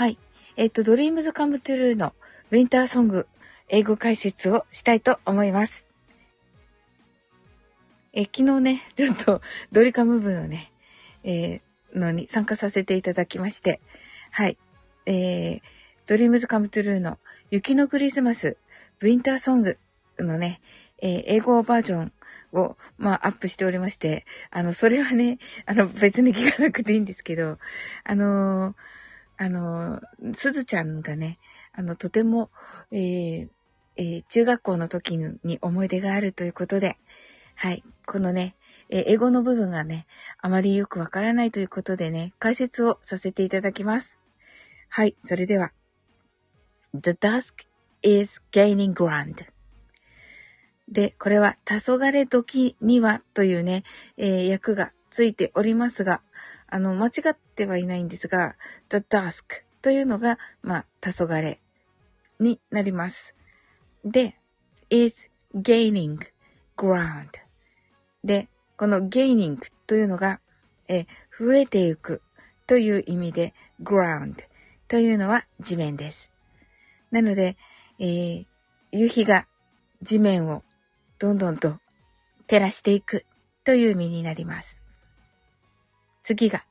[0.00, 0.16] はい。
[0.56, 2.14] えっ、と、Dreams Come True の
[2.50, 3.26] ウィンターソング
[3.68, 5.90] 英語解説をしたいと思います。
[8.14, 9.42] え昨日ね、 ちょっと
[9.72, 10.72] ドリカム部のね、
[11.22, 13.82] えー、のに参加させていただきまして、
[14.30, 14.56] はい。
[15.04, 15.60] えー、
[16.06, 17.18] Dreams Come True の
[17.50, 18.56] 雪のクリスマス
[19.02, 19.76] ウィンターソング
[20.18, 20.62] のね、
[21.02, 22.12] えー、英語バージョン
[22.54, 27.58] を、まあ、アップしておりまして、あの、それはね、あの、別に聞かなくていいんですけど、
[28.04, 28.74] あのー、
[29.42, 30.02] あの、
[30.34, 31.38] すずちゃんがね、
[31.72, 32.50] あの、とても、
[32.92, 33.48] えー、
[33.96, 36.98] えー、中学校の時に思い出があるということで、
[37.54, 38.54] はい、このね、
[38.90, 40.06] え英語の部分がね、
[40.42, 44.20] あまりよくわからないということでね、解説をさせていただきます。
[44.90, 45.72] はい、それでは。
[46.92, 47.66] The dusk
[48.02, 49.46] is gaining ground.
[50.86, 53.84] で、これは、黄昏時にはというね、
[54.18, 56.20] えー、訳がついておりますが、
[56.70, 58.56] あの、間違ってはいないんですが、
[58.88, 61.58] the dusk というのが、まあ、黄昏
[62.38, 63.34] になります。
[64.04, 64.36] で、
[64.88, 66.18] is gaining
[66.76, 67.28] ground
[68.24, 70.40] で、この gaining というのが、
[70.88, 71.06] え
[71.38, 72.22] 増えていく
[72.66, 74.36] という意味で ground
[74.88, 76.32] というのは地面です。
[77.10, 77.56] なので、
[77.98, 78.46] えー、
[78.92, 79.46] 夕日が
[80.02, 80.62] 地面を
[81.18, 81.78] どんどんと
[82.46, 83.24] 照らしていく
[83.62, 84.79] という意味になります。
[86.22, 86.64] 次が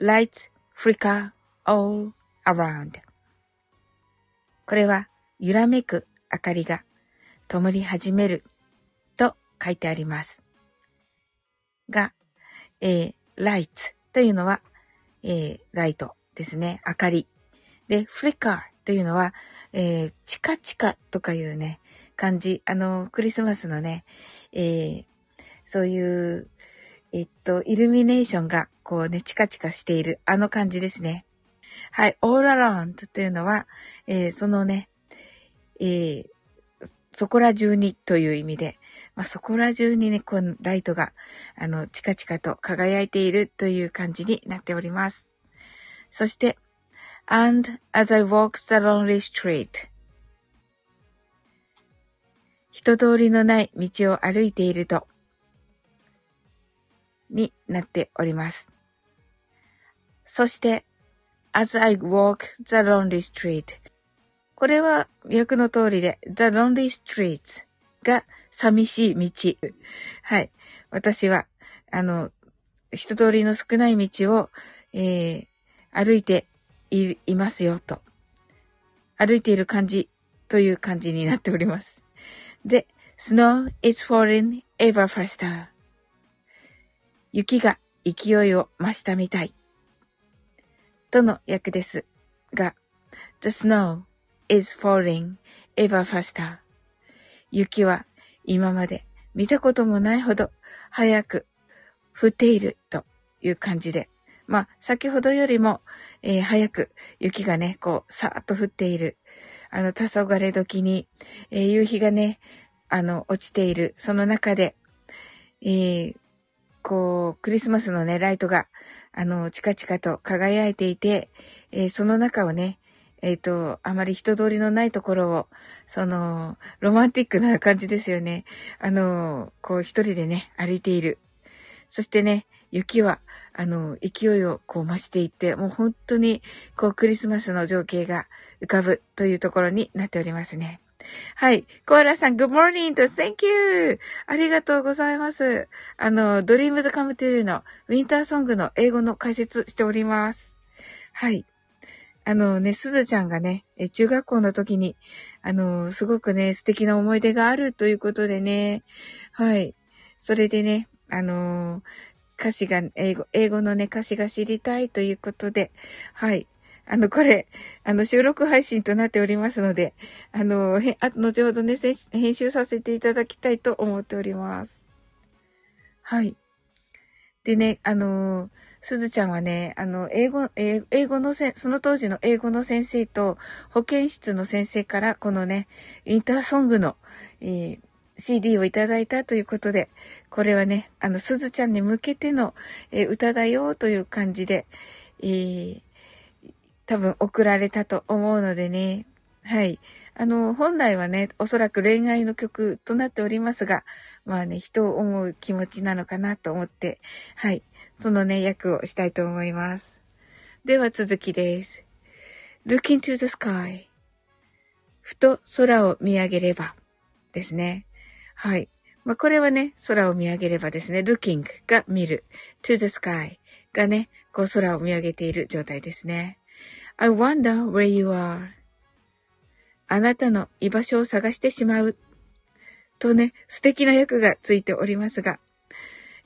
[0.00, 1.30] lights flicker
[1.64, 2.12] all
[2.46, 3.00] around
[4.66, 6.84] これは揺らめく明かりが
[7.48, 8.44] 灯り始める
[9.16, 10.42] と書いてあります。
[11.90, 12.12] が、
[12.80, 14.60] えー、lights というのは、
[15.22, 16.80] えー、ライトですね。
[16.86, 17.28] 明かり。
[17.88, 19.34] で、flicker というのは、
[19.72, 21.80] えー、チカチカとかいうね、
[22.16, 22.62] 感じ。
[22.64, 24.04] あの、クリスマスのね、
[24.52, 25.04] えー、
[25.64, 26.48] そういう、
[27.16, 31.24] えっと、イルミネーションが、こうね、チカチカしている、あの感じですね。
[31.92, 33.68] はい、all around というのは、
[34.08, 34.88] えー、そのね、
[35.78, 36.24] えー、
[37.12, 38.80] そこら中にという意味で、
[39.14, 41.12] まあ、そこら中にね、このライトが、
[41.56, 45.30] あの、チカチカと輝いているという感じになっております。
[46.10, 46.58] そして、
[47.26, 49.68] and as I walk the lonely street
[52.72, 55.06] 人通りのない道を歩いていると、
[57.30, 58.70] になっております。
[60.24, 60.84] そして、
[61.52, 63.78] as I walk the lonely street
[64.54, 67.66] これは訳の通りで、the lonely streets
[68.02, 69.56] が寂しい道。
[70.22, 70.50] はい。
[70.90, 71.46] 私は、
[71.90, 72.30] あの、
[72.92, 74.50] 人通りの少ない道を、
[74.92, 75.46] えー、
[75.92, 76.46] 歩いて
[76.90, 78.00] いますよと。
[79.16, 80.08] 歩いている感じ
[80.48, 82.04] という感じになっております。
[82.64, 82.86] で、
[83.18, 85.73] snow is falling ever faster.
[87.36, 89.52] 雪が勢いを増したみたい。
[91.10, 92.04] との訳です
[92.54, 92.76] が、
[93.40, 94.02] the snow
[94.48, 95.34] is falling
[95.76, 96.58] ever faster.
[97.50, 98.06] 雪は
[98.44, 100.52] 今まで見たこともないほど
[100.90, 101.46] 早く
[102.16, 103.04] 降っていると
[103.42, 104.08] いう感じで、
[104.46, 105.80] まあ、先ほどよりも、
[106.22, 109.16] えー、早く雪がね、こう、さーっと降っている
[109.70, 111.08] あの、黄昏時に、
[111.50, 112.38] えー、夕日がね、
[112.88, 114.76] あの、落ちている、その中で、
[115.62, 116.16] えー、
[116.84, 118.66] こう、クリスマスのね、ライトが、
[119.12, 121.30] あの、チカチカと輝いていて、
[121.72, 122.78] えー、その中をね、
[123.22, 125.46] えっ、ー、と、あまり人通りのないところを、
[125.86, 128.44] その、ロマンティックな感じですよね。
[128.78, 131.18] あの、こう一人でね、歩いている。
[131.88, 133.20] そしてね、雪は、
[133.54, 136.42] あの、勢いをこう増していって、もう本当に、
[136.76, 138.26] こうクリスマスの情景が
[138.60, 140.82] 浮かぶというところになっておりますね。
[141.36, 141.66] はい。
[141.86, 143.98] コアラさん、good morning と thank you!
[144.26, 145.68] ありがとうございます。
[145.96, 150.56] あの、Dreams Come True のウィンターソングの英語の解説しております。
[151.12, 151.44] はい。
[152.26, 154.96] あのね、すずちゃんがね、中学校の時に、
[155.42, 158.82] あの、すごくね、素敵な思い出があるということでね、
[159.32, 159.74] はい。
[160.20, 161.82] それでね、あの、
[162.38, 165.70] 歌詞が、英語、英語のね、歌詞が知りたいということで、
[166.14, 166.46] はい。
[166.86, 167.46] あの、これ、
[167.82, 169.94] あの、収録配信となっておりますので、
[170.32, 171.76] あの、へ、あ、後ほどね、
[172.12, 174.84] 編集させていただきたいと思っております。
[176.02, 176.36] はい。
[177.44, 178.50] でね、あの、
[178.82, 183.38] すずちゃんはね、あの、英語、英語のせ、その当時の英語の先生と
[183.70, 185.66] 保健室の先生からこのね、
[186.04, 186.96] インターソングの、
[187.40, 187.78] えー、
[188.18, 189.88] CD をいただいたということで、
[190.28, 192.52] これはね、あの、すずちゃんに向けての、
[192.90, 194.66] えー、歌だよという感じで、
[195.22, 195.82] えー、
[196.86, 199.06] 多分送られたと思うのでね。
[199.42, 199.78] はい。
[200.16, 203.84] あの、本来はね、おそらく恋愛の曲となっておりますが、
[204.24, 207.00] まあね、人を思う気持ちなのかなと思って、
[207.36, 207.62] はい。
[207.98, 210.02] そのね、役をしたいと思います。
[210.64, 211.84] では続きです。
[212.66, 213.86] look into the sky.
[215.00, 216.74] ふと空を見上げれば
[217.32, 217.86] ですね。
[218.34, 218.68] はい。
[219.04, 222.24] まあ、これはね、空を見上げればですね、looking が見る
[222.62, 223.38] to the sky
[223.74, 226.38] がね、こう空を見上げている状態ですね。
[226.96, 228.48] I wonder where you are.
[229.88, 231.96] あなたの居場所を探してしまう。
[232.98, 235.38] とね、素敵な役がついておりますが、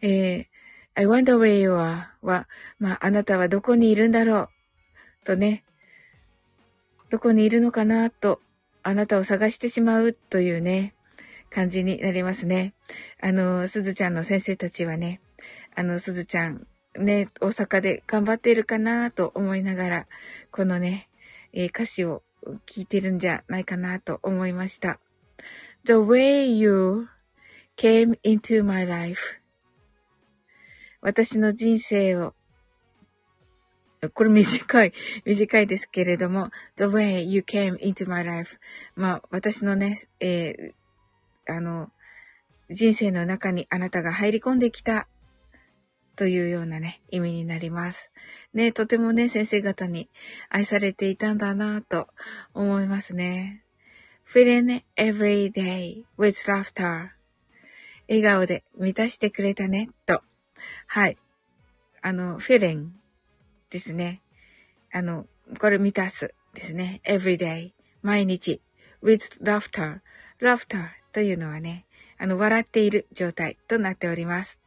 [0.03, 0.47] えー、
[0.94, 2.49] I wonder where you are は、
[2.79, 4.49] まあ、あなたはどこにいるんだろう。
[5.25, 5.65] とね、
[7.11, 8.41] どこにいるのかなと
[8.82, 10.94] あなたを探してしまうというね、
[11.50, 12.75] 感じになりますね。
[13.21, 15.21] あの、すずちゃんの先生たちはね、
[15.75, 16.67] あの、すずちゃん、
[16.99, 20.06] ね、大阪で頑張ってるかなと思いながら、
[20.50, 21.09] このね、
[21.53, 22.23] えー、歌詞を
[22.67, 25.00] 聞いてるんじゃないかなと思いました。
[25.85, 27.09] The way you
[27.77, 29.41] came into my life
[31.00, 32.35] 私の人生を
[34.15, 34.93] これ短い、
[35.25, 38.59] 短いですけれども、the way you came into my life.
[38.95, 41.91] まあ、私のね、えー、あの、
[42.71, 45.09] 人生の中にあなたが入り込んできた
[46.19, 48.11] というようなね、意味になります。
[48.53, 50.11] ね、とてもね、先生方に
[50.49, 52.09] 愛されていたんだなと
[52.55, 53.62] 思いますね。
[54.26, 57.11] feeling every day with laughter.
[58.09, 60.23] 笑顔で満たしてくれたね、と。
[60.88, 61.17] はい。
[62.03, 62.88] あの、feeling
[63.71, 64.21] ですね。
[64.93, 65.26] あの、
[65.61, 67.00] これ満たすですね。
[67.06, 67.71] every day
[68.03, 68.61] 毎日
[69.05, 70.00] with laughter
[70.41, 71.87] laughter というのはね、
[72.19, 74.59] あの、笑っている状態となっております。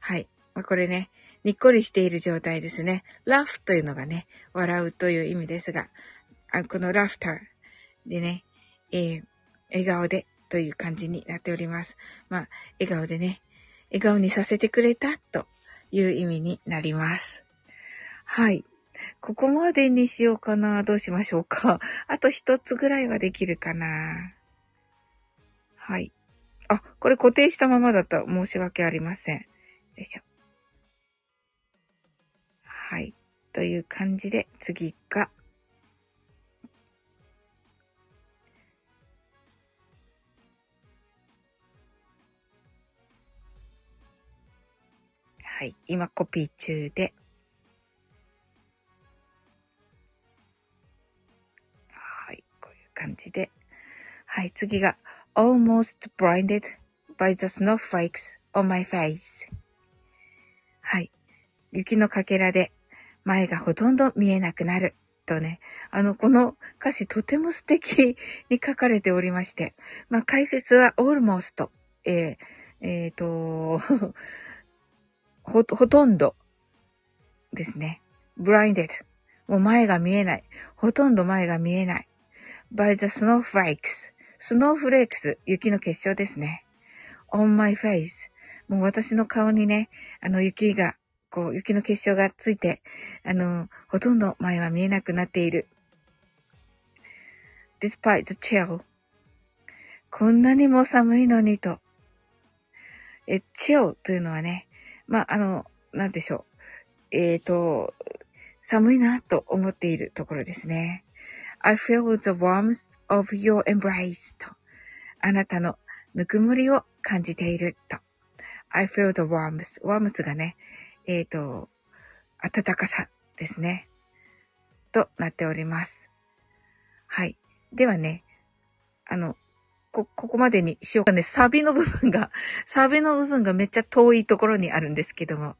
[0.00, 0.26] はい。
[0.58, 1.08] まあ、これね、
[1.44, 3.04] にっこりしている状態ですね。
[3.28, 5.86] laugh というのがね、笑うという意味ですが、
[6.50, 7.38] あこの laughter
[8.08, 8.44] でね、
[8.90, 9.22] えー、
[9.70, 11.96] 笑顔でという感じになっております。
[12.28, 12.48] まあ、
[12.80, 13.40] 笑顔でね、
[13.92, 15.46] 笑顔にさせてくれたと
[15.92, 17.44] いう意味になります。
[18.24, 18.64] はい。
[19.20, 20.82] ここまでにしようかな。
[20.82, 21.78] どうしましょうか。
[22.08, 24.34] あと一つぐらいはできるかな。
[25.76, 26.10] はい。
[26.66, 29.36] あ、これ固定したままだった申し訳ありません。
[29.36, 29.44] よ
[29.98, 30.27] いしょ。
[32.90, 33.12] はい。
[33.52, 35.28] という感じで、次が、
[45.42, 47.12] はい、今コピー中で。
[51.90, 53.50] はい、こういう感じで。
[54.24, 54.96] はい、次が
[55.34, 56.62] Almost blinded
[57.18, 59.46] by the snowflakes on my face。
[60.80, 61.10] はい、
[61.70, 62.72] 雪のかけらで
[63.24, 64.94] 前がほとんど見えなくなる。
[65.26, 65.60] とね、
[65.90, 68.16] あの、この歌詞とても素敵
[68.48, 69.74] に書かれておりまして、
[70.08, 71.68] まあ、解説は almost、
[72.04, 72.36] えー、
[72.80, 73.78] えー、と
[75.42, 76.34] ほ、ほとんど
[77.52, 78.00] ですね。
[78.40, 78.88] blinded。
[79.46, 80.44] もう前が見えない。
[80.76, 82.08] ほとんど前が見えない。
[82.74, 84.12] by the snowflakes.
[84.38, 86.64] スノーフレークス、雪の結晶ですね。
[87.32, 88.30] on my face.
[88.68, 89.88] もう私の顔にね、
[90.20, 90.94] あの雪が、
[91.30, 92.82] こう、雪の結晶がついて、
[93.24, 95.68] あの、ほとんど前は見えなくなっている。
[97.80, 98.80] despite the chill.
[100.10, 101.80] こんなにも寒いのにと。
[103.26, 104.66] え、chill というのはね、
[105.06, 106.46] まあ、あの、なんでしょ
[107.12, 107.16] う。
[107.16, 107.94] えっ、ー、と、
[108.60, 111.04] 寒いなと思っているところですね。
[111.60, 114.54] I feel the warmth of your embrace と。
[115.20, 115.78] あなたの
[116.14, 117.98] ぬくもりを感じていると。
[118.70, 119.82] I feel the warmth.
[119.82, 120.56] warmth がね、
[121.08, 121.70] えっ、ー、と、
[122.42, 123.88] 暖かさですね。
[124.92, 126.10] となっております。
[127.06, 127.38] はい。
[127.72, 128.24] ではね、
[129.08, 129.34] あの、
[129.90, 131.22] こ、ここまでにしようかね。
[131.22, 132.30] サビの部分が、
[132.66, 135.56] サビの部分がめっちゃ遠いところにあるんですけども。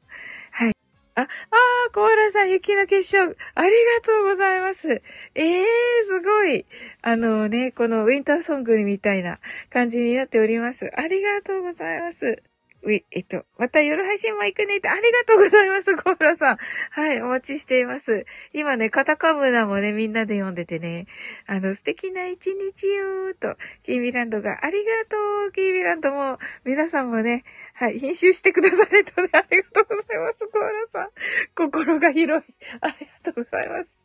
[0.51, 0.73] はい。
[1.15, 5.03] あ、あー、コーラさん、雪の結晶、ありがとうございます。
[5.35, 5.65] ええー、
[6.09, 6.67] すごい。
[7.01, 9.41] あのね、このウィンターソングみたいな
[9.71, 10.91] 感じになっております。
[10.95, 12.43] ありがとうございます。
[12.87, 16.59] えっと、また夜配信も行くねって、ありがとうございます、コーラさん。
[16.91, 18.25] はい、お待ちしています。
[18.53, 21.07] 今ね、カタカムナもね、みんなで読んでてね、
[21.47, 25.17] あの、素敵な一日よーと、キービランドが、ありがと
[25.49, 27.45] う、キービランドも、皆さんもね、
[27.75, 31.11] はい、編集してくださるとね、ありがとうございます、コーラさん。
[31.57, 32.55] 心が広い。
[32.81, 32.93] あり
[33.25, 34.05] がとうございます。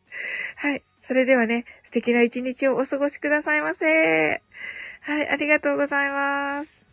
[0.56, 4.42] はい、それではね、素敵な一日をお過ごしくださいませ。
[5.02, 6.93] はい、ありがとうございます。